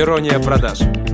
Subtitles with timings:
[0.00, 1.09] Ирония продаж.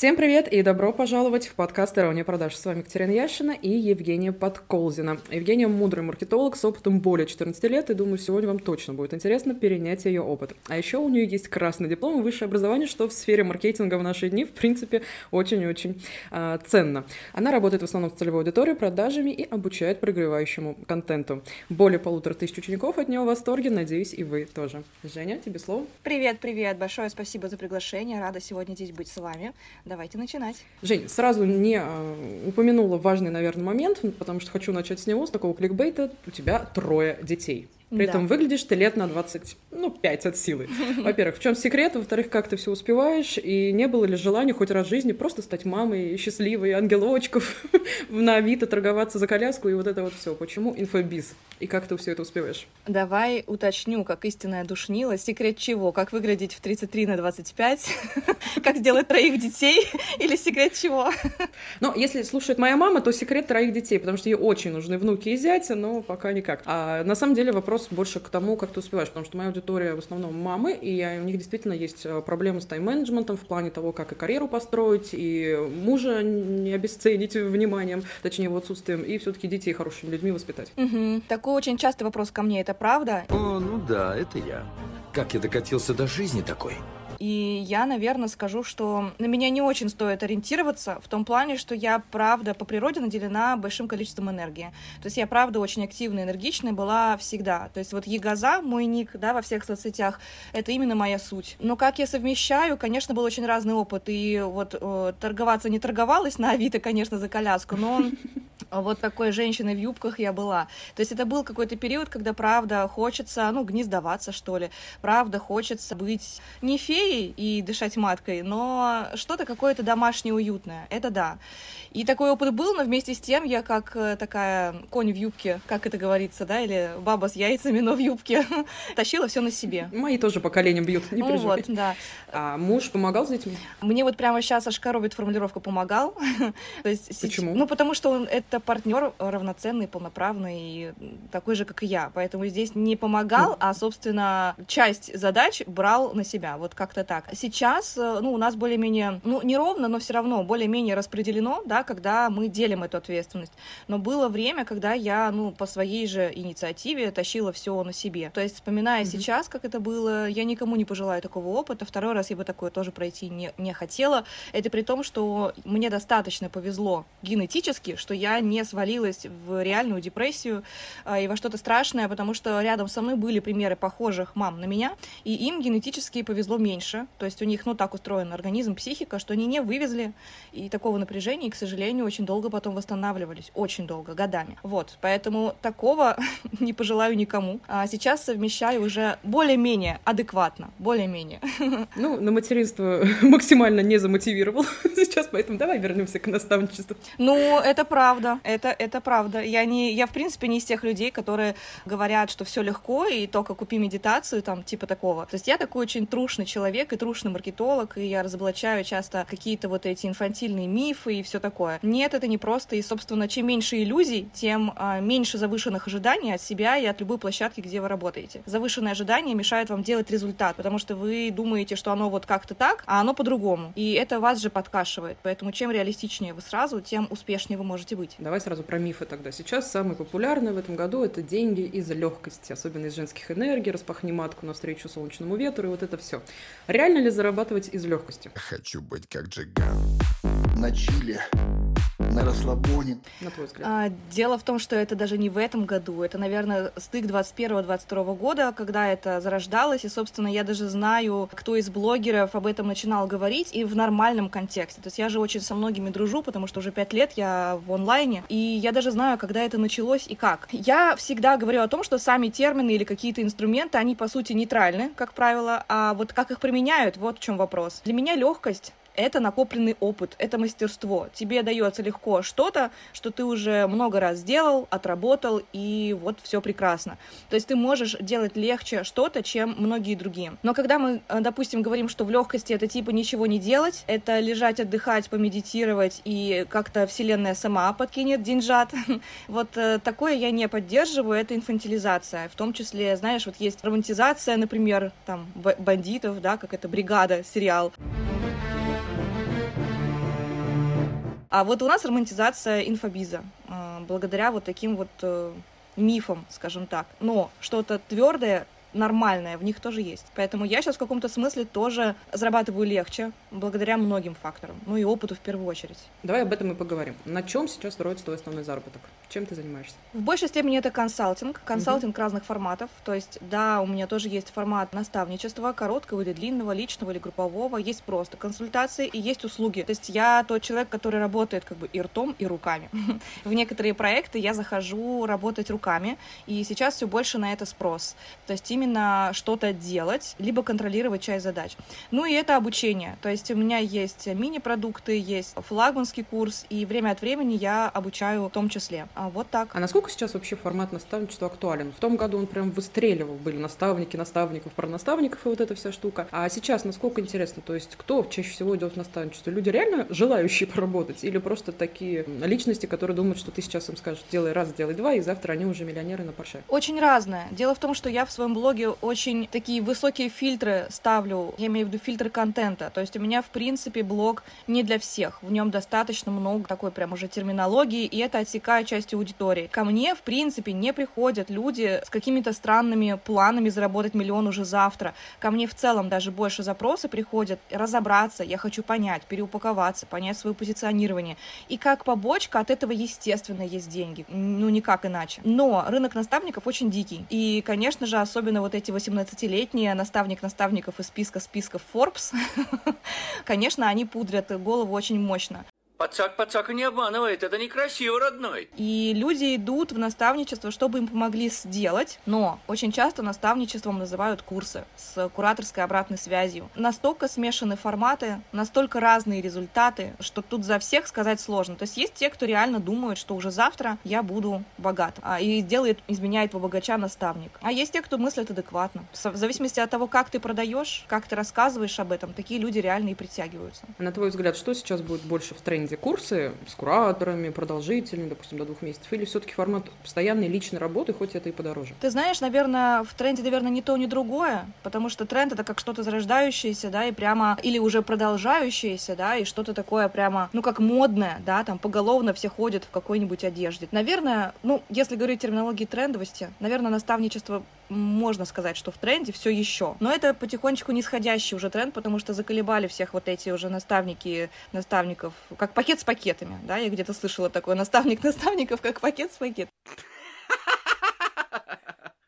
[0.00, 2.56] Всем привет и добро пожаловать в подкаст «Ирония продаж».
[2.56, 5.18] С вами Катерина Ящина и Евгения Подколзина.
[5.30, 9.54] Евгения– мудрый маркетолог с опытом более 14 лет, и думаю, сегодня вам точно будет интересно
[9.54, 10.56] перенять ее опыт.
[10.68, 14.02] А еще у нее есть красный диплом и высшее образование, что в сфере маркетинга в
[14.02, 15.02] наши дни, в принципе,
[15.32, 17.04] очень-очень э, ценно.
[17.34, 21.42] Она работает в основном с целевой аудиторией, продажами и обучает прогревающему контенту.
[21.68, 24.82] Более полутора тысяч учеников от нее в восторге, надеюсь, и вы тоже.
[25.02, 25.84] Женя, тебе слово.
[26.02, 29.52] Привет, привет, большое спасибо за приглашение, рада сегодня здесь быть с вами.
[29.90, 30.54] Давайте начинать.
[30.82, 35.30] Жень, сразу не э, упомянула важный, наверное, момент, потому что хочу начать с него, с
[35.30, 36.12] такого кликбейта.
[36.28, 37.66] У тебя трое детей.
[37.90, 38.12] При да.
[38.12, 40.68] этом выглядишь ты лет на 20, ну, 5 от силы.
[40.98, 41.96] Во-первых, в чем секрет?
[41.96, 43.36] Во-вторых, как ты все успеваешь?
[43.36, 47.64] И не было ли желания хоть раз в жизни просто стать мамой счастливой, ангелочков,
[48.08, 50.36] на Авито торговаться за коляску и вот это вот все?
[50.36, 51.34] Почему инфобиз?
[51.58, 52.66] И как ты все это успеваешь?
[52.86, 55.18] Давай уточню, как истинная душнила.
[55.18, 55.92] Секрет чего?
[55.92, 57.86] Как выглядеть в 33 на 25?
[58.64, 59.86] Как сделать троих детей?
[60.18, 61.10] Или секрет чего?
[61.80, 65.30] Ну, если слушает моя мама, то секрет троих детей, потому что ей очень нужны внуки
[65.30, 66.62] и зятя, но пока никак.
[66.64, 69.94] А на самом деле вопрос больше к тому, как ты успеваешь, потому что моя аудитория
[69.94, 73.92] в основном мамы, и у них действительно есть э, проблемы с тайм-менеджментом в плане того,
[73.92, 79.72] как и карьеру построить, и мужа не обесценить вниманием, точнее его отсутствием, и все-таки детей
[79.72, 80.72] хорошими людьми воспитать.
[80.76, 81.22] Угу.
[81.28, 83.24] Такой очень частый вопрос ко мне, это правда?
[83.28, 84.64] О, ну да, это я.
[85.12, 86.74] Как я докатился до жизни такой?
[87.20, 91.74] И я, наверное, скажу, что на меня не очень стоит ориентироваться в том плане, что
[91.74, 94.72] я, правда, по природе наделена большим количеством энергии.
[95.02, 97.68] То есть я, правда, очень активная, энергичная была всегда.
[97.74, 100.18] То есть вот Егоза, мой ник, да, во всех соцсетях,
[100.54, 101.56] это именно моя суть.
[101.60, 104.04] Но как я совмещаю, конечно, был очень разный опыт.
[104.06, 108.02] И вот э, торговаться не торговалась на Авито, конечно, за коляску, но
[108.70, 110.68] вот такой женщиной в юбках я была.
[110.94, 114.70] То есть это был какой-то период, когда, правда, хочется, ну, гнездоваться, что ли.
[115.00, 120.86] Правда, хочется быть не феей и дышать маткой, но что-то какое-то домашнее, уютное.
[120.90, 121.38] Это да.
[121.92, 125.60] И такой опыт был, но вместе с тем я как э, такая конь в юбке,
[125.66, 128.46] как это говорится, да, или баба с яйцами, но в юбке,
[128.96, 129.88] тащила все на себе.
[129.92, 131.96] Мои тоже поколением бьют, не ну, вот, да.
[132.32, 133.56] А муж помогал с детьми?
[133.80, 136.14] Мне вот прямо сейчас аж коробит формулировка «помогал».
[136.82, 137.54] То есть, Почему?
[137.56, 140.94] Ну, потому что он это партнер равноценный, полноправный,
[141.30, 142.10] такой же, как и я.
[142.14, 146.56] Поэтому здесь не помогал, а, собственно, часть задач брал на себя.
[146.56, 147.24] Вот как-то так.
[147.32, 152.30] Сейчас, э, ну, у нас более-менее, ну, неровно, но все равно более-менее распределено, да, когда
[152.30, 153.52] мы делим эту ответственность.
[153.88, 158.30] Но было время, когда я, ну, по своей же инициативе тащила все на себе.
[158.30, 159.06] То есть, вспоминая mm-hmm.
[159.06, 161.84] сейчас, как это было, я никому не пожелаю такого опыта.
[161.84, 164.24] Второй раз я бы такое тоже пройти не, не хотела.
[164.52, 170.62] Это при том, что мне достаточно повезло генетически, что я не свалилась в реальную депрессию
[171.04, 174.66] э, и во что-то страшное, потому что рядом со мной были примеры похожих мам на
[174.66, 174.92] меня,
[175.24, 177.06] и им генетически повезло меньше.
[177.18, 180.12] То есть у них, ну, так устроен организм, психика, что они не вывезли
[180.52, 184.58] и такого напряжения, и, к сожалению, сожалению, очень долго потом восстанавливались, очень долго, годами.
[184.62, 186.16] Вот, поэтому такого
[186.60, 187.60] не пожелаю никому.
[187.68, 191.40] А сейчас совмещаю уже более-менее адекватно, более-менее.
[191.96, 194.64] Ну, на материнство максимально не замотивировал
[194.96, 196.96] сейчас, поэтому давай вернемся к наставничеству.
[197.18, 199.42] Ну, это правда, это, это правда.
[199.42, 201.54] Я, не, я, в принципе, не из тех людей, которые
[201.86, 205.26] говорят, что все легко, и только купи медитацию, там, типа такого.
[205.26, 209.68] То есть я такой очень трушный человек и трушный маркетолог, и я разоблачаю часто какие-то
[209.68, 211.78] вот эти инфантильные мифы и все такое.
[211.82, 212.76] Нет, это не просто.
[212.76, 217.18] И, собственно, чем меньше иллюзий, тем а, меньше завышенных ожиданий от себя и от любой
[217.18, 218.42] площадки, где вы работаете.
[218.46, 222.84] Завышенные ожидания мешают вам делать результат, потому что вы думаете, что оно вот как-то так,
[222.86, 223.72] а оно по-другому.
[223.74, 225.18] И это вас же подкашивает.
[225.22, 228.16] Поэтому чем реалистичнее вы сразу, тем успешнее вы можете быть.
[228.30, 229.32] Давай сразу про мифы тогда.
[229.32, 234.12] Сейчас самый популярный в этом году это деньги из легкости, особенно из женских энергий, распахни
[234.12, 236.22] матку навстречу солнечному ветру и вот это все.
[236.68, 238.30] Реально ли зарабатывать из легкости?
[238.36, 239.98] Хочу быть как Джиган.
[240.56, 241.18] На Чили
[242.12, 242.98] на расслабоне.
[243.20, 243.66] На твой взгляд?
[243.68, 246.02] А, дело в том, что это даже не в этом году.
[246.02, 249.84] Это, наверное, стык 21-22 года, когда это зарождалось.
[249.84, 254.28] И, собственно, я даже знаю, кто из блогеров об этом начинал говорить и в нормальном
[254.28, 254.80] контексте.
[254.80, 257.72] То есть я же очень со многими дружу, потому что уже пять лет я в
[257.72, 258.24] онлайне.
[258.28, 260.48] И я даже знаю, когда это началось и как.
[260.52, 264.90] Я всегда говорю о том, что сами термины или какие-то инструменты, они, по сути, нейтральны,
[264.96, 265.64] как правило.
[265.68, 267.80] А вот как их применяют, вот в чем вопрос.
[267.84, 271.08] Для меня легкость это накопленный опыт, это мастерство.
[271.12, 276.98] Тебе дается легко что-то, что ты уже много раз сделал, отработал, и вот все прекрасно.
[277.28, 280.32] То есть ты можешь делать легче что-то, чем многие другие.
[280.42, 284.20] Но когда мы, э, допустим, говорим, что в легкости это типа ничего не делать, это
[284.20, 288.72] лежать, отдыхать, помедитировать, и как-то вселенная сама подкинет деньжат,
[289.28, 292.28] вот э, такое я не поддерживаю, это инфантилизация.
[292.28, 295.26] В том числе, знаешь, вот есть романтизация, например, там,
[295.58, 297.72] бандитов, да, как это бригада, сериал.
[301.30, 305.32] А вот у нас романтизация инфобиза, а, благодаря вот таким вот э,
[305.76, 306.86] мифам, скажем так.
[306.98, 310.06] Но что-то твердое нормальное в них тоже есть.
[310.14, 314.56] Поэтому я сейчас в каком-то смысле тоже зарабатываю легче, благодаря многим факторам.
[314.66, 315.78] Ну и опыту в первую очередь.
[316.02, 316.94] Давай об этом и поговорим.
[317.04, 318.82] На чем сейчас строится твой основной заработок?
[319.08, 319.74] Чем ты занимаешься?
[319.92, 321.40] В большей степени это консалтинг.
[321.44, 322.00] Консалтинг угу.
[322.00, 322.70] разных форматов.
[322.84, 327.56] То есть, да, у меня тоже есть формат наставничества, короткого или длинного, личного или группового.
[327.56, 329.62] Есть просто консультации и есть услуги.
[329.62, 332.70] То есть я тот человек, который работает как бы и ртом, и руками.
[333.24, 337.96] В некоторые проекты я захожу работать руками, и сейчас все больше на это спрос.
[338.26, 341.56] То есть именно что-то делать, либо контролировать часть задач.
[341.90, 342.96] Ну и это обучение.
[343.00, 348.24] То есть у меня есть мини-продукты, есть флагманский курс, и время от времени я обучаю
[348.24, 348.88] в том числе.
[348.94, 349.48] А вот так.
[349.54, 351.72] А насколько сейчас вообще формат наставничества актуален?
[351.72, 355.72] В том году он прям выстреливал, были наставники, наставников, про наставников и вот эта вся
[355.72, 356.06] штука.
[356.10, 359.30] А сейчас насколько интересно, то есть кто чаще всего идет в наставничество?
[359.30, 364.02] Люди реально желающие поработать или просто такие личности, которые думают, что ты сейчас им скажешь,
[364.10, 366.42] делай раз, делай два, и завтра они уже миллионеры на Порше?
[366.48, 367.28] Очень разное.
[367.30, 371.46] Дело в том, что я в своем блоге блоге очень такие высокие фильтры ставлю, я
[371.46, 372.70] имею в виду фильтры контента.
[372.74, 375.22] То есть у меня, в принципе, блог не для всех.
[375.22, 379.46] В нем достаточно много такой прям уже терминологии, и это отсекает часть аудитории.
[379.46, 384.94] Ко мне, в принципе, не приходят люди с какими-то странными планами заработать миллион уже завтра.
[385.20, 390.34] Ко мне в целом даже больше запросы приходят разобраться, я хочу понять, переупаковаться, понять свое
[390.34, 391.16] позиционирование.
[391.48, 394.04] И как побочка от этого, естественно, есть деньги.
[394.08, 395.20] Ну, никак иначе.
[395.24, 397.06] Но рынок наставников очень дикий.
[397.10, 402.14] И, конечно же, особенно особенно вот эти 18-летние наставник наставников из списка списков Forbes,
[403.24, 405.44] конечно, они пудрят голову очень мощно.
[405.80, 408.50] Пацак пацака не обманывает, это некрасиво, родной.
[408.58, 414.66] И люди идут в наставничество, чтобы им помогли сделать, но очень часто наставничеством называют курсы
[414.76, 416.50] с кураторской обратной связью.
[416.54, 421.56] Настолько смешаны форматы, настолько разные результаты, что тут за всех сказать сложно.
[421.56, 425.40] То есть есть те, кто реально думают, что уже завтра я буду богат, а, и
[425.40, 427.38] делает, изменяет в богача наставник.
[427.40, 428.84] А есть те, кто мыслит адекватно.
[428.92, 432.90] В зависимости от того, как ты продаешь, как ты рассказываешь об этом, такие люди реально
[432.90, 433.62] и притягиваются.
[433.78, 435.69] На твой взгляд, что сейчас будет больше в тренде?
[435.76, 441.14] Курсы с кураторами, продолжительные, допустим, до двух месяцев, или все-таки формат постоянной личной работы, хоть
[441.14, 441.74] это и подороже?
[441.80, 445.58] Ты знаешь, наверное, в тренде, наверное, ни то, ни другое, потому что тренд это как
[445.58, 450.58] что-то зарождающееся, да, и прямо, или уже продолжающееся, да, и что-то такое прямо, ну, как
[450.58, 453.68] модное, да, там поголовно все ходят в какой-нибудь одежде.
[453.72, 459.76] Наверное, ну, если говорить терминологии трендовости, наверное, наставничество можно сказать, что в тренде все еще.
[459.80, 465.14] Но это потихонечку нисходящий уже тренд, потому что заколебали всех вот эти уже наставники, наставников,
[465.36, 469.50] как пакет с пакетами, да, я где-то слышала такое, наставник наставников, как пакет с пакетами.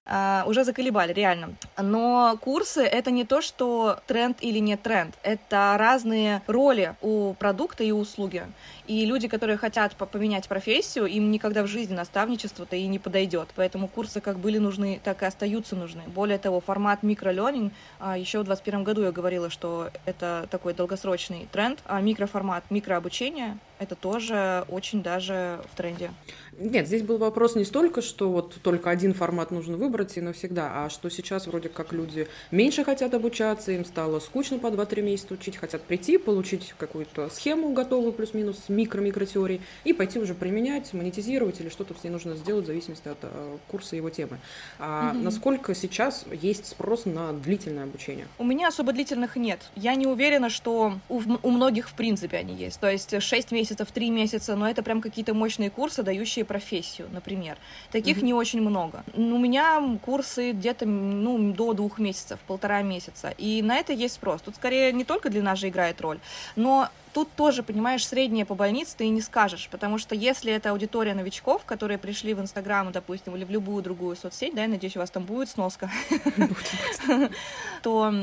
[0.05, 1.55] Uh, уже заколебали, реально.
[1.81, 5.15] Но курсы— это не то, что тренд или не тренд.
[5.23, 8.45] Это разные роли у продукта и услуги.
[8.89, 13.51] И люди, которые хотят поменять профессию, им никогда в жизни наставничество-то и не подойдет.
[13.55, 16.03] Поэтому курсы как были нужны, так и остаются нужны.
[16.09, 21.49] Более того, формат микролернинг, а, еще в 2021 году я говорила, что это такой долгосрочный
[21.53, 26.11] тренд, а микроформат, микрообучение это тоже очень даже в тренде.
[26.59, 30.85] Нет, здесь был вопрос не столько, что вот только один формат нужно выбрать и навсегда,
[30.85, 35.35] а что сейчас вроде как люди меньше хотят обучаться, им стало скучно по 2-3 месяца
[35.35, 41.71] учить, хотят прийти, получить какую-то схему готовую плюс-минус микро-микротеорий и пойти уже применять, монетизировать или
[41.71, 44.39] что-то с ней нужно сделать в зависимости от э, курса его темы.
[44.79, 45.23] А угу.
[45.23, 48.27] насколько сейчас есть спрос на длительное обучение?
[48.39, 49.71] У меня особо длительных нет.
[49.75, 52.79] Я не уверена, что у, у многих в принципе они есть.
[52.79, 57.57] То есть 6 месяцев, 3 месяца, но это прям какие-то мощные курсы, дающие профессию, например.
[57.91, 58.27] Таких угу.
[58.27, 59.05] не очень много.
[59.15, 63.35] У меня курсы где-то ну, до двух месяцев, полтора месяца.
[63.39, 64.43] И на это есть спрос.
[64.43, 66.19] Тут скорее не только длина же играет роль,
[66.57, 70.71] но тут тоже, понимаешь, среднее по больнице ты и не скажешь, потому что если это
[70.71, 74.97] аудитория новичков, которые пришли в Инстаграм, допустим, или в любую другую соцсеть, да, я надеюсь,
[74.97, 75.91] у вас там будет сноска,
[77.83, 78.15] то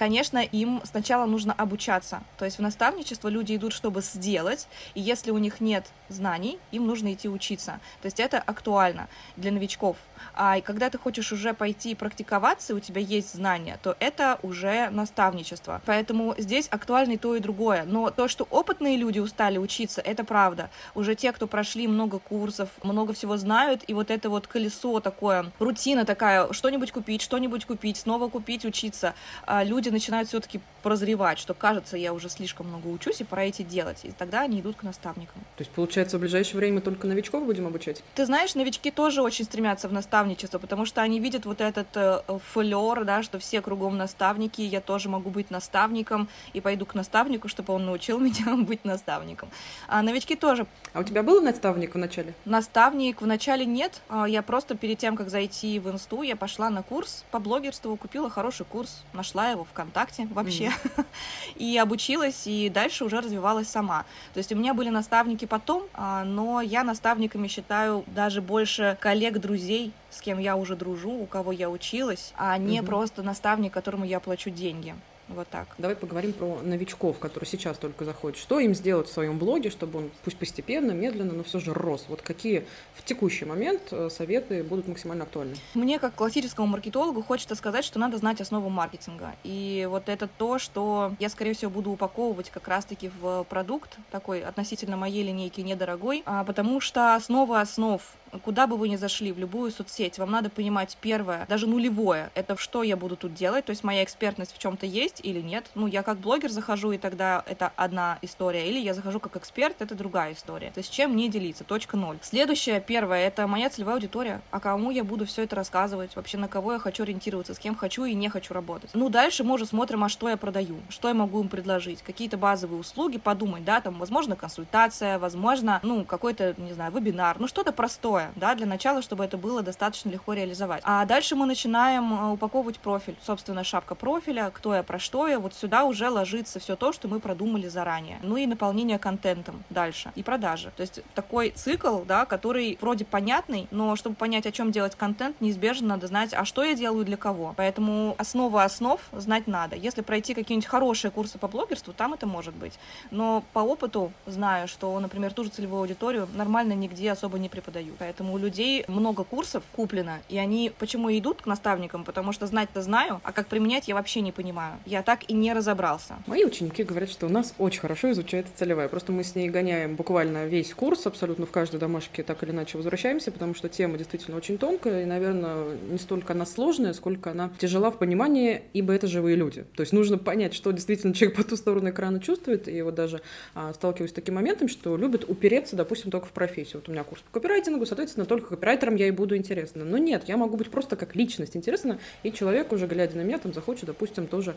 [0.00, 2.22] конечно, им сначала нужно обучаться.
[2.38, 6.86] То есть в наставничество люди идут, чтобы сделать, и если у них нет знаний, им
[6.86, 7.72] нужно идти учиться.
[8.00, 9.98] То есть это актуально для новичков.
[10.34, 14.90] А когда ты хочешь уже пойти практиковаться, и у тебя есть знания, то это уже
[14.90, 15.80] наставничество.
[15.86, 17.84] Поэтому здесь актуально и то, и другое.
[17.84, 20.70] Но то, что опытные люди устали учиться, это правда.
[20.94, 25.50] Уже те, кто прошли много курсов, много всего знают, и вот это вот колесо такое,
[25.58, 29.14] рутина такая, что-нибудь купить, что-нибудь купить, снова купить, учиться,
[29.46, 33.64] а люди начинают все-таки прозревать, что кажется, я уже слишком много учусь, и пора идти
[33.64, 34.00] делать.
[34.04, 35.42] И тогда они идут к наставникам.
[35.56, 38.02] То есть, получается, в ближайшее время только новичков будем обучать?
[38.14, 40.09] Ты знаешь, новички тоже очень стремятся в наставничество,
[40.58, 42.20] потому что они видят вот этот э,
[42.52, 47.48] флер, да, что все кругом наставники, я тоже могу быть наставником, и пойду к наставнику,
[47.48, 49.48] чтобы он научил меня быть наставником.
[49.88, 50.66] А новички тоже.
[50.92, 52.34] А у тебя был наставник в начале?
[52.44, 54.02] Наставник в начале нет.
[54.08, 57.96] А Я просто перед тем, как зайти в инсту, я пошла на курс по блогерству,
[57.96, 60.72] купила хороший курс, нашла его ВКонтакте вообще,
[61.56, 64.04] и обучилась, и дальше уже развивалась сама.
[64.34, 69.38] То есть у меня были наставники потом, а, но я наставниками считаю даже больше коллег,
[69.38, 72.86] друзей, с кем я уже дружу, у кого я училась, а не Мгм.
[72.86, 74.94] просто наставник, которому я плачу деньги.
[75.34, 75.68] Вот так.
[75.78, 78.36] Давай поговорим про новичков, которые сейчас только заходят.
[78.36, 82.06] Что им сделать в своем блоге, чтобы он пусть постепенно, медленно, но все же рос?
[82.08, 85.54] Вот какие в текущий момент э, советы будут максимально актуальны?
[85.74, 89.34] Мне, как классическому маркетологу, хочется сказать, что надо знать основу маркетинга.
[89.44, 94.42] И вот это то, что я, скорее всего, буду упаковывать как раз-таки в продукт, такой
[94.42, 98.02] относительно моей линейки недорогой, а, потому что основа основ
[98.44, 102.56] Куда бы вы ни зашли, в любую соцсеть, вам надо понимать первое, даже нулевое, это
[102.56, 105.70] что я буду тут делать, то есть моя экспертность в чем-то есть или нет.
[105.74, 109.80] Ну, я как блогер захожу, и тогда это одна история, или я захожу как эксперт,
[109.80, 110.70] это другая история.
[110.70, 112.18] То есть чем мне делиться, точка ноль.
[112.22, 116.48] Следующее, первое, это моя целевая аудитория, а кому я буду все это рассказывать, вообще на
[116.48, 118.90] кого я хочу ориентироваться, с кем хочу и не хочу работать.
[118.94, 122.36] Ну, дальше мы уже смотрим, а что я продаю, что я могу им предложить, какие-то
[122.36, 127.72] базовые услуги, подумать, да, там, возможно, консультация, возможно, ну, какой-то, не знаю, вебинар, ну, что-то
[127.72, 130.82] простое, да, для начала, чтобы это было достаточно легко реализовать.
[130.84, 135.38] А дальше мы начинаем э, упаковывать профиль, собственно, шапка профиля, кто я, про что я,
[135.38, 138.18] вот сюда уже ложится все то, что мы продумали заранее.
[138.22, 140.72] Ну и наполнение контентом дальше, и продажи.
[140.76, 145.40] То есть такой цикл, да, который вроде понятный, но чтобы понять, о чем делать контент,
[145.40, 147.54] неизбежно надо знать, а что я делаю для кого.
[147.56, 149.76] Поэтому основа основ знать надо.
[149.76, 152.78] Если пройти какие-нибудь хорошие курсы по блогерству, там это может быть.
[153.10, 157.94] Но по опыту знаю, что, например, ту же целевую аудиторию нормально нигде особо не преподаю.
[157.98, 162.04] Поэтому у людей много курсов куплено, и они почему идут к наставникам?
[162.04, 164.78] Потому что знать-то знаю, а как применять я вообще не понимаю.
[164.86, 166.16] Я так и не разобрался.
[166.26, 168.88] Мои ученики говорят, что у нас очень хорошо изучается целевая.
[168.88, 172.76] Просто мы с ней гоняем буквально весь курс, абсолютно в каждой домашке так или иначе
[172.78, 177.50] возвращаемся, потому что тема действительно очень тонкая, и, наверное, не столько она сложная, сколько она
[177.58, 179.64] тяжела в понимании, ибо это живые люди.
[179.74, 183.20] То есть нужно понять, что действительно человек по ту сторону экрана чувствует, и вот даже
[183.54, 186.80] а, сталкиваюсь с таким моментом, что любят упереться, допустим, только в профессию.
[186.80, 189.84] Вот у меня курс по копирайтингу, соответственно, только копирайтером я и буду интересна.
[189.84, 193.38] Но нет, я могу быть просто как личность интересна, и человек уже, глядя на меня,
[193.38, 194.54] там захочет, допустим, тоже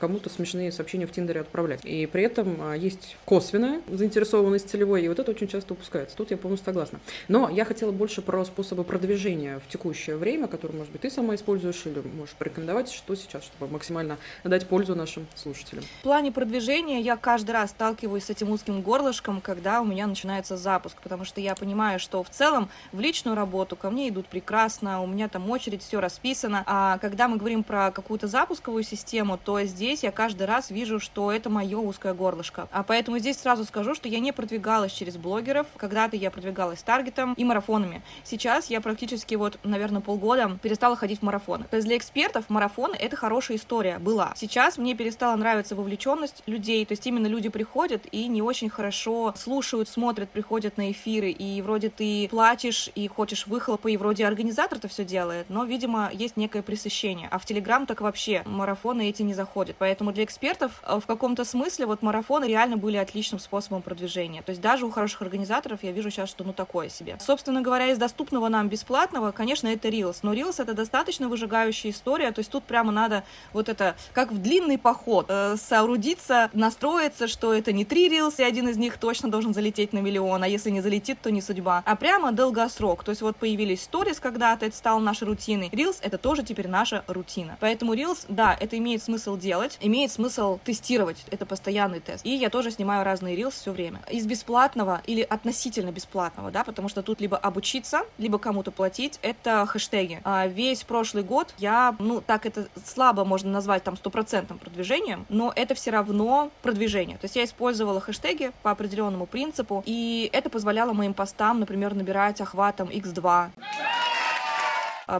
[0.00, 1.84] кому-то смешные сообщения в Тиндере отправлять.
[1.84, 6.16] И при этом а, есть косвенная заинтересованность целевой, и вот это очень часто упускается.
[6.16, 7.00] Тут я полностью согласна.
[7.28, 11.34] Но я хотела больше про способы продвижения в текущее время, которые, может быть, ты сама
[11.34, 15.84] используешь или можешь порекомендовать, что сейчас, чтобы максимально дать пользу нашим слушателям.
[16.00, 20.56] В плане продвижения я каждый раз сталкиваюсь с этим узким горлышком, когда у меня начинается
[20.56, 25.02] запуск, потому что я понимаю, что в целом в личную работу ко мне идут прекрасно,
[25.02, 29.55] у меня там очередь, все расписано, а когда мы говорим про какую-то запусковую систему, то
[29.64, 32.68] здесь я каждый раз вижу, что это мое узкое горлышко.
[32.70, 37.34] А поэтому здесь сразу скажу, что я не продвигалась через блогеров, когда-то я продвигалась таргетом
[37.34, 38.02] и марафонами.
[38.24, 41.64] Сейчас я практически вот, наверное, полгода перестала ходить в марафоны.
[41.70, 44.32] То есть для экспертов марафоны— это хорошая история, была.
[44.36, 49.34] Сейчас мне перестала нравиться вовлеченность людей, то есть именно люди приходят и не очень хорошо
[49.36, 54.78] слушают, смотрят, приходят на эфиры, и вроде ты платишь и хочешь выхлопа, и вроде организатор
[54.78, 57.28] это все делает, но, видимо, есть некое пресыщение.
[57.30, 59.45] А в Телеграм так вообще марафоны эти не заходят.
[59.78, 64.42] Поэтому для экспертов э, в каком-то смысле вот марафоны реально были отличным способом продвижения.
[64.42, 67.16] То есть даже у хороших организаторов я вижу сейчас, что ну такое себе.
[67.20, 70.18] Собственно говоря, из доступного нам бесплатного, конечно, это Reels.
[70.22, 72.30] Но Reels это достаточно выжигающая история.
[72.32, 77.54] То есть тут прямо надо вот это, как в длинный поход, э, соорудиться, настроиться, что
[77.54, 80.70] это не три Reels, и один из них точно должен залететь на миллион, а если
[80.70, 81.82] не залетит, то не судьба.
[81.86, 83.04] А прямо долгосрок.
[83.04, 85.68] То есть вот появились сторис когда-то, это стало нашей рутиной.
[85.68, 87.56] Reels это тоже теперь наша рутина.
[87.60, 91.24] Поэтому Reels, да, это имеет смысл смысл делать, имеет смысл тестировать.
[91.30, 92.24] Это постоянный тест.
[92.26, 94.00] И я тоже снимаю разные рилсы все время.
[94.10, 99.66] Из бесплатного или относительно бесплатного, да, потому что тут либо обучиться, либо кому-то платить, это
[99.66, 100.20] хэштеги.
[100.24, 105.52] А весь прошлый год я, ну, так это слабо можно назвать там стопроцентным продвижением, но
[105.54, 107.18] это все равно продвижение.
[107.18, 112.40] То есть я использовала хэштеги по определенному принципу, и это позволяло моим постам, например, набирать
[112.40, 113.50] охватом x2 а,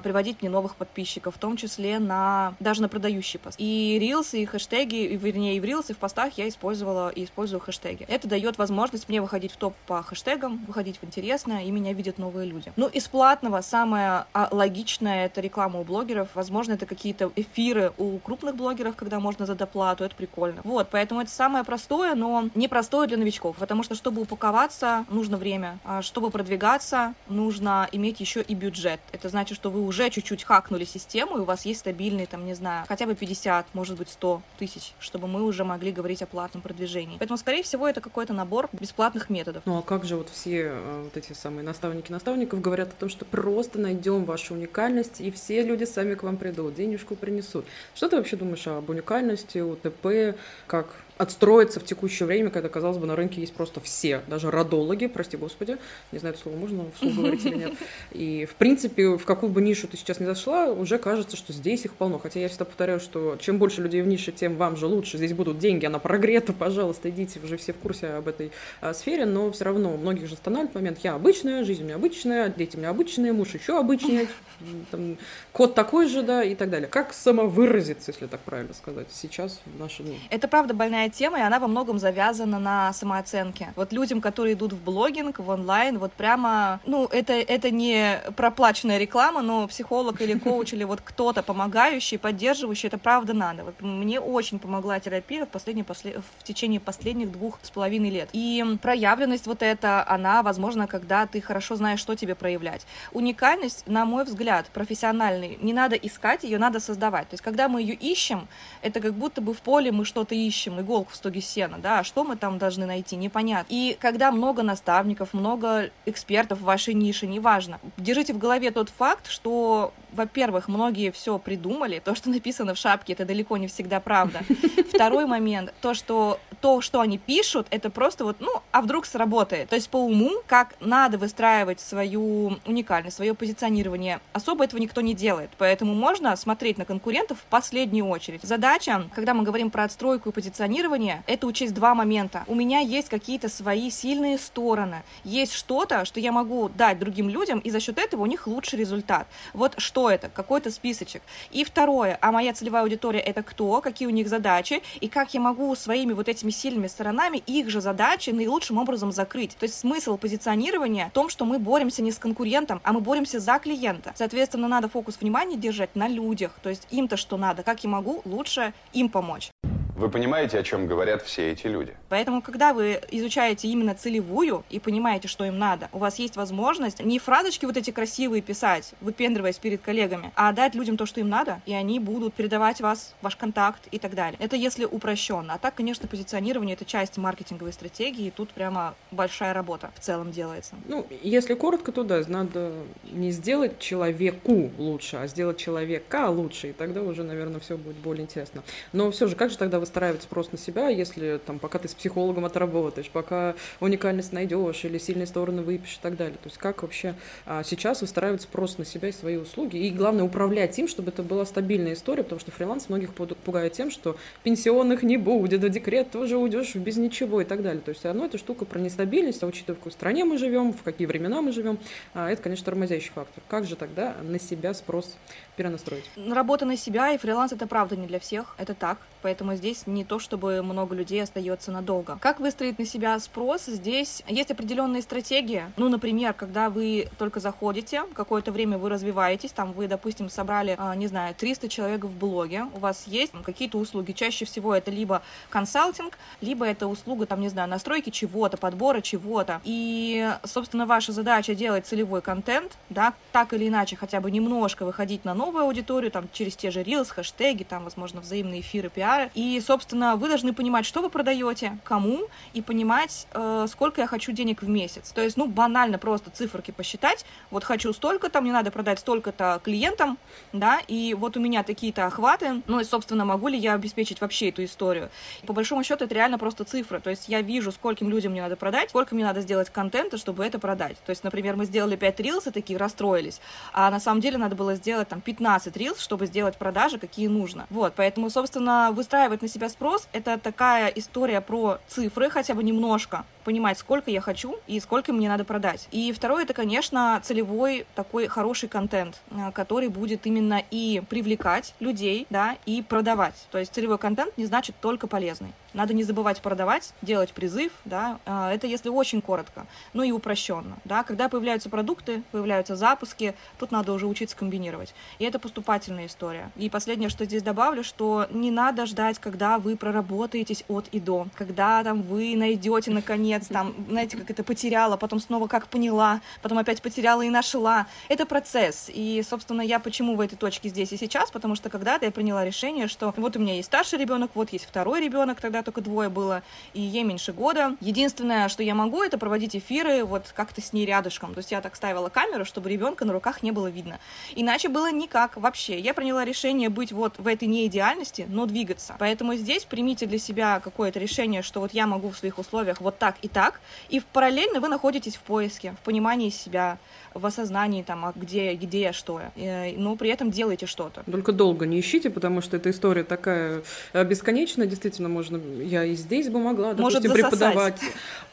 [0.02, 3.56] приводить мне новых подписчиков, в том числе на даже на продающий пост.
[3.58, 7.60] И рилсы, и хэштеги, и, вернее, и в рилсы, в постах я использовала и использую
[7.60, 8.04] хэштеги.
[8.08, 12.18] Это дает возможность мне выходить в топ по хэштегам, выходить в интересное, и меня видят
[12.18, 12.72] новые люди.
[12.76, 16.28] Ну, из платного самое а, логичное— это реклама у блогеров.
[16.34, 20.60] Возможно, это какие-то эфиры у крупных блогеров, когда можно за доплату, это прикольно.
[20.64, 25.78] Вот, поэтому это самое простое, но непростое для новичков, потому что, чтобы упаковаться, нужно время,
[25.84, 29.00] а чтобы продвигаться, нужно иметь еще и бюджет.
[29.12, 32.54] Это значит, что вы уже чуть-чуть хакнули систему, и у вас есть стабильный, там, не
[32.54, 36.62] знаю, хотя бы 50, может быть, 100 тысяч, чтобы мы уже могли говорить о платном
[36.62, 37.18] продвижении.
[37.18, 39.62] Поэтому, скорее всего, это какой-то набор бесплатных методов.
[39.66, 43.08] Ну а как же вот все э, вот эти самые наставники наставников говорят о том,
[43.08, 47.64] что просто найдем вашу уникальность, и все люди сами к вам придут, денежку принесут.
[47.94, 53.06] Что ты вообще думаешь об уникальности, УТП, как отстроиться в текущее время, когда, казалось бы,
[53.06, 55.78] на рынке есть просто все, даже родологи, прости господи,
[56.12, 57.72] не знаю, это слово можно вслух говорить или нет.
[58.12, 61.84] И, в принципе, в какую бы нишу ты сейчас не зашла, уже кажется, что здесь
[61.84, 62.18] их полно.
[62.18, 65.16] Хотя я всегда повторяю, что чем больше людей в нише, тем вам же лучше.
[65.16, 69.24] Здесь будут деньги, она прогрета, пожалуйста, идите, уже все в курсе об этой а, сфере,
[69.24, 72.78] но все равно многих же останавливает момент, я обычная, жизнь у меня обычная, дети у
[72.78, 74.28] меня обычные, муж еще обычный,
[74.90, 75.16] там,
[75.52, 76.88] код такой же, да, и так далее.
[76.88, 80.18] Как самовыразиться, если так правильно сказать, сейчас в наши дни?
[80.30, 83.72] Это правда больная тема, и она во многом завязана на самооценке.
[83.76, 88.98] Вот людям, которые идут в блогинг, в онлайн, вот прямо, ну, это, это не проплаченная
[88.98, 93.64] реклама, но психолог или коуч, или вот кто-то помогающий, поддерживающий, это правда надо.
[93.64, 98.28] Вот мне очень помогла терапия в, последние, после, в течение последних двух с половиной лет.
[98.32, 102.86] И проявленность вот эта, она, возможно, когда ты хорошо знаешь, что тебе проявлять.
[103.12, 107.28] Уникальность, на мой взгляд, профессиональный, не надо искать, ее надо создавать.
[107.28, 108.48] То есть, когда мы ее ищем,
[108.82, 112.04] это как будто бы в поле мы что-то ищем, иголку в стоге сена, да, а
[112.04, 113.66] что мы там должны найти, непонятно.
[113.70, 119.28] И когда много наставников, много экспертов в вашей нише, неважно, держите в голове тот факт,
[119.28, 124.40] что во-первых, многие все придумали, то, что написано в шапке, это далеко не всегда правда.
[124.94, 129.68] Второй момент, то, что то, что они пишут, это просто вот, ну, а вдруг сработает.
[129.68, 135.14] То есть по уму, как надо выстраивать свою уникальность, свое позиционирование, особо этого никто не
[135.14, 135.50] делает.
[135.58, 138.42] Поэтому можно смотреть на конкурентов в последнюю очередь.
[138.42, 142.42] Задача, когда мы говорим про отстройку и позиционирование, это учесть два момента.
[142.48, 147.60] У меня есть какие-то свои сильные стороны, есть что-то, что я могу дать другим людям,
[147.60, 149.28] и за счет этого у них лучший результат.
[149.54, 150.30] Вот что это?
[150.30, 151.22] Какой-то списочек.
[151.52, 155.38] И второе, а моя целевая аудитория это кто, какие у них задачи, и как я
[155.38, 159.56] могу своими вот этими сильными сторонами их же задачи наилучшим образом закрыть.
[159.56, 163.38] То есть смысл позиционирования в том, что мы боремся не с конкурентом, а мы боремся
[163.38, 164.12] за клиента.
[164.14, 166.52] Соответственно, надо фокус внимания держать на людях.
[166.62, 169.50] То есть им-то что надо, как я могу лучше им помочь.
[169.96, 171.96] Вы понимаете, о чем говорят все эти люди?
[172.10, 177.02] Поэтому, когда вы изучаете именно целевую и понимаете, что им надо, у вас есть возможность
[177.02, 181.30] не фразочки вот эти красивые писать, выпендриваясь перед коллегами, а дать людям то, что им
[181.30, 184.36] надо, и они будут передавать вас, ваш контакт и так далее.
[184.38, 185.54] Это если упрощенно.
[185.54, 190.30] А так, конечно, позиционирование— это часть маркетинговой стратегии, и тут прямо большая работа в целом
[190.30, 190.74] делается.
[190.86, 192.74] Ну, если коротко, то да, надо
[193.10, 198.24] не сделать человеку лучше, а сделать человека лучше, и тогда уже, наверное, все будет более
[198.24, 198.62] интересно.
[198.92, 201.94] Но все же, как же тогда выстраивать спрос на себя, если там пока ты с
[201.94, 206.34] психологом отработаешь, пока уникальность найдешь или сильные стороны выпишешь и так далее.
[206.42, 207.14] То есть как вообще
[207.46, 211.22] а, сейчас выстраивать спрос на себя и свои услуги, и главное управлять им, чтобы это
[211.22, 216.10] была стабильная история, потому что фриланс многих пугает тем, что пенсионных не будет, в декрет
[216.10, 217.80] тоже уйдешь без ничего и так далее.
[217.80, 220.82] То есть равно эта штука про нестабильность, а учитывая, в какой стране мы живем, в
[220.82, 221.78] какие времена мы живем,
[222.12, 223.42] а, это, конечно, тормозящий фактор.
[223.48, 225.16] Как же тогда на себя спрос
[225.56, 226.10] перенастроить?
[226.16, 228.98] Работа на себя и фриланс это правда не для всех, это так.
[229.22, 232.18] Поэтому здесь не то, чтобы много людей остается надолго.
[232.20, 233.66] Как выстроить на себя спрос?
[233.66, 235.64] Здесь есть определенные стратегии.
[235.76, 240.94] Ну, например, когда вы только заходите, какое-то время вы развиваетесь, там вы, допустим, собрали, а,
[240.94, 244.12] не знаю, 300 человек в блоге, у вас есть какие-то услуги.
[244.12, 249.60] Чаще всего это либо консалтинг, либо это услуга, там, не знаю, настройки чего-то, подбора чего-то.
[249.64, 255.24] И, собственно, ваша задача делать целевой контент, да, так или иначе, хотя бы немножко выходить
[255.24, 259.60] на новую аудиторию, там, через те же Reels, хэштеги, там, возможно, взаимные эфиры, пиары, и,
[259.66, 264.62] собственно, вы должны понимать, что вы продаете, кому, и понимать, э, сколько я хочу денег
[264.62, 265.10] в месяц.
[265.10, 267.26] То есть, ну, банально просто циферки посчитать.
[267.50, 270.18] Вот хочу столько-то, мне надо продать столько-то клиентам,
[270.52, 274.50] да, и вот у меня такие-то охваты, ну и, собственно, могу ли я обеспечить вообще
[274.50, 275.10] эту историю.
[275.46, 277.00] По большому счету, это реально просто цифры.
[277.00, 280.44] То есть я вижу, скольким людям мне надо продать, сколько мне надо сделать контента, чтобы
[280.44, 280.96] это продать.
[281.04, 283.40] То есть, например, мы сделали 5 рилс и такие расстроились,
[283.72, 287.66] а на самом деле надо было сделать там 15 рилс, чтобы сделать продажи, какие нужно.
[287.70, 293.24] Вот, поэтому, собственно, выстраивать на себя спрос— это такая история про цифры, хотя бы немножко,
[293.44, 295.88] понимать, сколько я хочу и сколько мне надо продать.
[295.92, 302.26] И второе, это, конечно, целевой такой хороший контент, э, который будет именно и привлекать людей,
[302.28, 303.46] да, и продавать.
[303.50, 305.52] То есть целевой контент не значит только полезный.
[305.76, 310.76] Надо не забывать продавать, делать призыв, да, э, это если очень коротко, ну и упрощенно,
[310.84, 314.92] да, когда появляются продукты, появляются запуски, тут надо уже учиться комбинировать.
[315.20, 316.50] И это поступательная история.
[316.56, 321.28] И последнее, что здесь добавлю, что не надо ждать, когда вы проработаетесь от и до,
[321.36, 326.20] когда там вы найдете наконец конец, там, знаете, как это потеряла, потом снова как поняла,
[326.42, 327.86] потом опять потеряла и нашла.
[328.08, 328.90] Это процесс.
[328.92, 332.44] И, собственно, я почему в этой точке здесь и сейчас, потому что когда-то я приняла
[332.44, 336.08] решение, что вот у меня есть старший ребенок, вот есть второй ребенок, тогда только двое
[336.08, 337.76] было, и ей меньше года.
[337.80, 341.34] Единственное, что я могу, это проводить эфиры вот как-то с ней рядышком.
[341.34, 343.98] То есть я так ставила камеру, чтобы ребенка на руках не было видно.
[344.34, 345.78] Иначе было никак вообще.
[345.78, 348.96] Я приняла решение быть вот в этой неидеальности, но двигаться.
[348.98, 352.98] Поэтому здесь примите для себя какое-то решение, что вот я могу в своих условиях вот
[352.98, 356.78] так и так, и параллельно вы находитесь в поиске, в понимании себя,
[357.18, 361.02] в осознании, там, а где, где я, что я, но при этом делайте что-то.
[361.10, 365.94] Только долго не ищите, потому что эта история такая э, бесконечная, действительно, можно, я и
[365.94, 367.80] здесь бы могла, допустим, Может преподавать.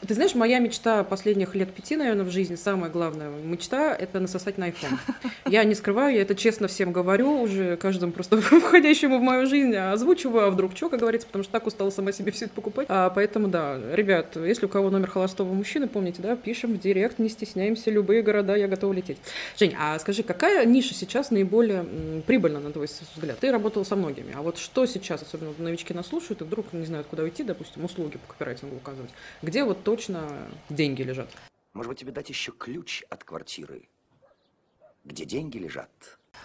[0.06, 4.58] Ты знаешь, моя мечта последних лет пяти, наверное, в жизни, самая главная мечта, это насосать
[4.58, 4.98] на iPhone.
[5.46, 9.74] Я не скрываю, я это честно всем говорю, уже каждому просто входящему в мою жизнь,
[9.74, 12.86] озвучиваю, а вдруг что, как говорится, потому что так устала сама себе все это покупать.
[12.88, 17.18] А, поэтому, да, ребят, если у кого номер холостого мужчины, помните, да, пишем в директ,
[17.18, 19.18] не стесняемся, любые города, я готова лететь.
[19.56, 23.38] Жень, а скажи, какая ниша сейчас наиболее прибыльна, на твой взгляд?
[23.38, 26.86] Ты работал со многими, а вот что сейчас, особенно новички нас слушают, и вдруг не
[26.86, 29.10] знают, куда уйти, допустим, услуги по копирайтингу указывать,
[29.42, 31.30] где вот точно деньги лежат?
[31.72, 33.88] Может быть, тебе дать еще ключ от квартиры,
[35.04, 35.90] где деньги лежат?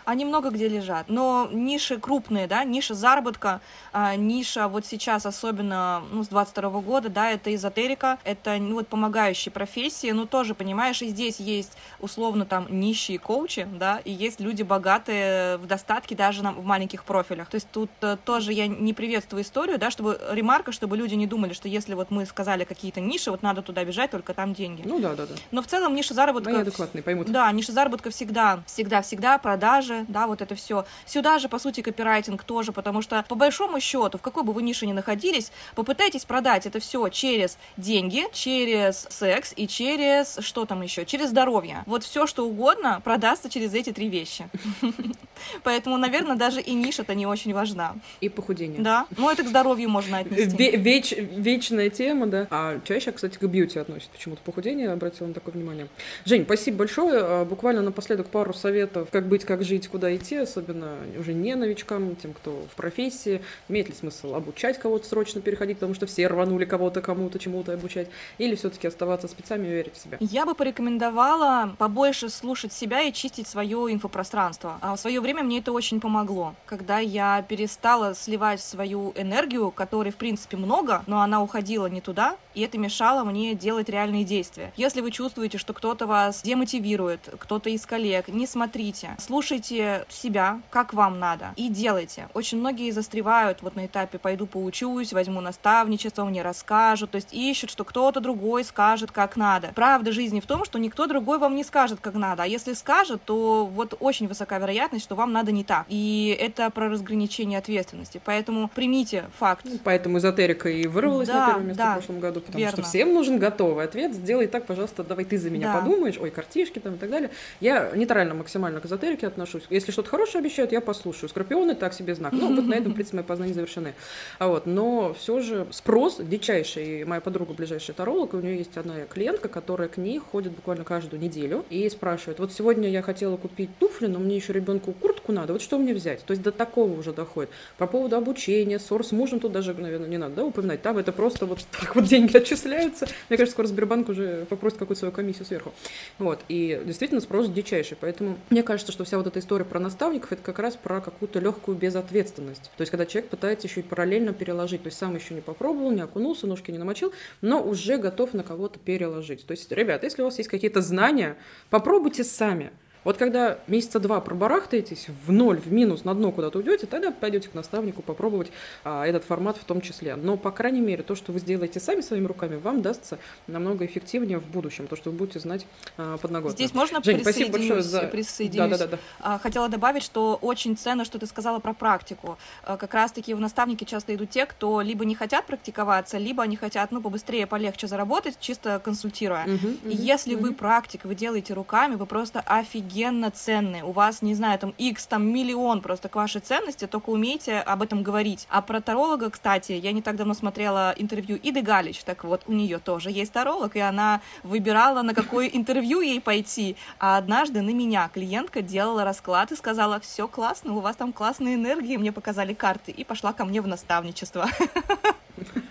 [0.06, 6.04] Они много где лежат, но ниши крупные, да, ниша заработка, а, ниша вот сейчас особенно,
[6.12, 11.02] ну, с 22 года, да, это эзотерика, это, ну, вот помогающие профессии, ну, тоже, понимаешь,
[11.02, 16.44] и здесь есть условно там нищие коучи, да, и есть люди богатые в достатке даже
[16.44, 20.20] на, в маленьких профилях, то есть тут uh, тоже я не приветствую историю, да, чтобы
[20.32, 23.84] ремарка, чтобы люди не думали, что если вот мы сказали какие-то ниши, вот надо туда
[23.84, 24.82] бежать, только там деньги.
[24.86, 25.36] Ну, да, да, да.
[25.52, 26.50] Но в целом ниша заработка...
[26.50, 27.32] Мои адекватные поймут.
[27.32, 30.86] Да, ниша заработка всегда, всегда, всегда продажи, продажи, да, вот это все.
[31.06, 34.62] Сюда же, по сути, копирайтинг тоже, потому что, по большому счету, в какой бы вы
[34.62, 40.82] нише ни находились, попытайтесь продать это все через деньги, через секс и через, что там
[40.82, 41.84] еще, через здоровье.
[41.86, 44.50] Вот все, что угодно, продастся через эти три вещи.
[45.64, 47.96] Поэтому, наверное, даже и ниша-то не очень важна.
[48.22, 48.82] И похудение.
[48.82, 49.06] Да.
[49.18, 50.76] Ну, это к здоровью можно отнести.
[50.78, 52.48] Веч, вечная тема, да.
[52.50, 55.88] А чаще, кстати, к бьюти относится почему-то похудение, обратила на такое внимание.
[56.26, 57.20] Жень, спасибо большое.
[57.22, 62.16] А, буквально напоследок пару советов, как быть, как жить, куда идти, особенно уже не новичкам,
[62.16, 63.42] тем, кто в профессии.
[63.68, 68.10] Имеет ли смысл обучать кого-то срочно переходить, потому что все рванули кого-то, кому-то, чему-то обучать?
[68.38, 70.18] Или все-таки оставаться спецами и верить в себя?
[70.20, 74.78] Я бы порекомендовала побольше слушать себя и чистить свое инфопространство.
[74.82, 80.12] А в свое время мне это очень помогло, когда я перестала сливать свою энергию, которой,
[80.12, 84.74] в принципе, много, но она уходила не туда, и это мешало мне делать реальные действия.
[84.76, 90.94] Если вы чувствуете, что кто-то вас демотивирует, кто-то из коллег, не смотрите, слушайте себя, как
[90.94, 92.30] вам надо, и делайте.
[92.34, 97.70] Очень многие застревают вот на этапе «пойду поучусь, возьму наставничество, мне расскажут», то есть ищут,
[97.70, 99.72] что кто-то другой скажет, как надо.
[99.76, 103.22] Правда жизни в том, что никто другой вам не скажет, как надо, а если скажет,
[103.26, 105.86] то вот очень высока вероятность, что вам надо не так.
[105.90, 108.22] И это про разграничение ответственности.
[108.24, 109.66] Поэтому примите факт.
[109.66, 112.78] Ну, поэтому эзотерика и вырвалась да, на первое место да, в прошлом году, потому верно.
[112.78, 114.14] что всем нужен готовый ответ.
[114.14, 115.80] Сделай так, пожалуйста, давай ты за меня да.
[115.80, 117.32] подумаешь, ой, картишки там и так далее.
[117.60, 119.49] Я нейтрально максимально к эзотерике отношусь.
[119.70, 121.30] Если что-то хорошее обещают, я послушаю.
[121.30, 122.34] Скорпионы так себе знак.
[122.34, 123.94] Ну, вот на этом, в принципе, мои познания завершены.
[124.38, 127.06] А вот, но все же спрос дичайший.
[127.06, 131.22] Моя подруга ближайшая таролог, у нее есть одна клиентка, которая к ней ходит буквально каждую
[131.22, 135.54] неделю и спрашивает, вот сегодня я хотела купить туфли, но мне еще ребенку куртку надо,
[135.54, 136.24] вот что мне взять?
[136.24, 137.50] То есть до такого уже доходит.
[137.78, 140.82] По поводу обучения, ссор с мужем тут даже, наверное, не надо да, упоминать.
[140.82, 143.08] Там это просто вот так вот деньги отчисляются.
[143.30, 145.74] Мне кажется, скоро Сбербанк уже попросит какую-то свою комиссию сверху.
[146.18, 146.40] Вот.
[146.50, 147.98] И действительно спрос дичайший.
[148.00, 151.40] Поэтому мне кажется, что вся вот эта история про наставников, это как раз про какую-то
[151.40, 152.72] легкую безответственность.
[152.78, 155.92] То есть, когда человек пытается еще и параллельно переложить, то есть сам еще не попробовал,
[155.92, 159.46] не окунулся, ножки не намочил, но уже готов на кого-то переложить.
[159.46, 161.38] То есть, ребята, если у вас есть какие-то знания,
[161.70, 162.72] попробуйте сами.
[163.06, 167.48] Вот когда месяца два пробарахтаетесь, в ноль, в минус, на дно куда-то уйдете, тогда пойдете
[167.48, 168.52] к наставнику попробовать
[168.84, 170.16] а, этот формат в том числе.
[170.18, 174.40] Но, по крайней мере, то, что вы сделаете сами своими руками, вам дастся намного эффективнее
[174.40, 175.66] в будущем, то, что вы будете знать
[175.98, 176.56] а, подноготно.
[176.56, 178.02] Здесь можно Жень, спасибо большое за...
[178.08, 178.70] присоединюсь.
[178.70, 179.00] Да, да, да, да.
[179.22, 182.38] А, хотела добавить, что очень ценно, что ты сказала про практику.
[182.64, 186.58] А, как раз-таки в наставники часто идут те, кто либо не хотят практиковаться, либо они
[186.58, 189.46] хотят, ну, побыстрее, полегче заработать, чисто консультируя.
[189.46, 190.44] Мгм, И мгм, если мгм.
[190.44, 192.89] вы практик, вы делаете руками, вы просто офигенно
[193.34, 193.84] ценные.
[193.84, 197.82] У вас, не знаю, там X, там миллион просто к вашей ценности, только умейте об
[197.82, 198.48] этом говорить.
[198.50, 202.54] А про таролога, кстати, я не так давно смотрела интервью Иды Галич, так вот, у
[202.54, 206.76] нее тоже есть таролог, и она выбирала, на какое интервью ей пойти.
[207.00, 211.56] А однажды на меня клиентка делала расклад и сказала, все классно, у вас там классные
[211.56, 214.48] энергии, мне показали карты, и пошла ко мне в наставничество.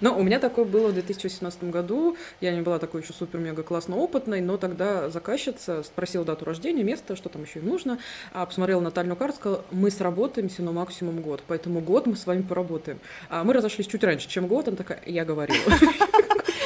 [0.00, 2.16] Но у меня такое было в 2017 году.
[2.40, 7.16] Я не была такой еще супер-мега классно опытной, но тогда заказчица спросила дату рождения, место,
[7.16, 7.98] что там еще и нужно,
[8.32, 12.42] а посмотрела натальную карту, сказала, мы сработаемся, но максимум год, поэтому год мы с вами
[12.42, 13.00] поработаем.
[13.28, 15.62] А мы разошлись чуть раньше, чем год, она такая, я говорила.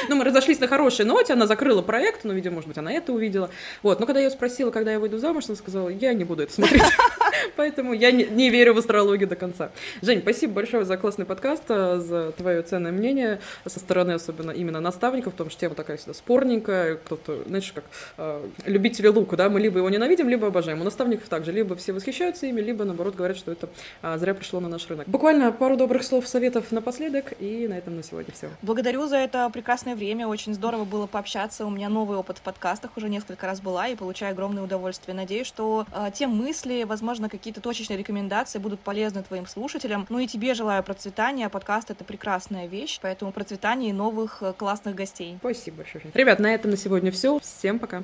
[0.07, 3.13] Ну, мы разошлись на хорошей ноте, она закрыла проект, ну, видимо, может быть, она это
[3.13, 3.49] увидела.
[3.83, 6.43] Вот, но когда я ее спросила, когда я выйду замуж, она сказала, я не буду
[6.43, 6.83] это смотреть.
[7.55, 9.71] Поэтому я не, не верю в астрологию до конца.
[10.01, 14.79] Жень, спасибо большое за классный подкаст, а, за твое ценное мнение со стороны особенно именно
[14.79, 17.83] наставников, потому что тема такая всегда спорненькая, кто-то, знаешь, как
[18.17, 20.81] э, любители лука, да, мы либо его ненавидим, либо обожаем.
[20.81, 23.69] У наставников также, либо все восхищаются ими, либо, наоборот, говорят, что это
[24.01, 25.07] а, зря пришло на наш рынок.
[25.07, 28.49] Буквально пару добрых слов, советов напоследок, и на этом на сегодня все.
[28.61, 32.91] Благодарю за это прекрасное время, очень здорово было пообщаться, у меня новый опыт в подкастах,
[32.95, 35.13] уже несколько раз была и получаю огромное удовольствие.
[35.15, 40.05] Надеюсь, что э, те мысли, возможно, какие-то точечные рекомендации будут полезны твоим слушателям.
[40.09, 44.95] Ну и тебе желаю процветания, подкаст— это прекрасная вещь, поэтому процветания и новых э, классных
[44.95, 45.37] гостей.
[45.39, 46.05] Спасибо большое.
[46.13, 47.39] Ребят, на этом на сегодня все.
[47.39, 48.03] Всем пока.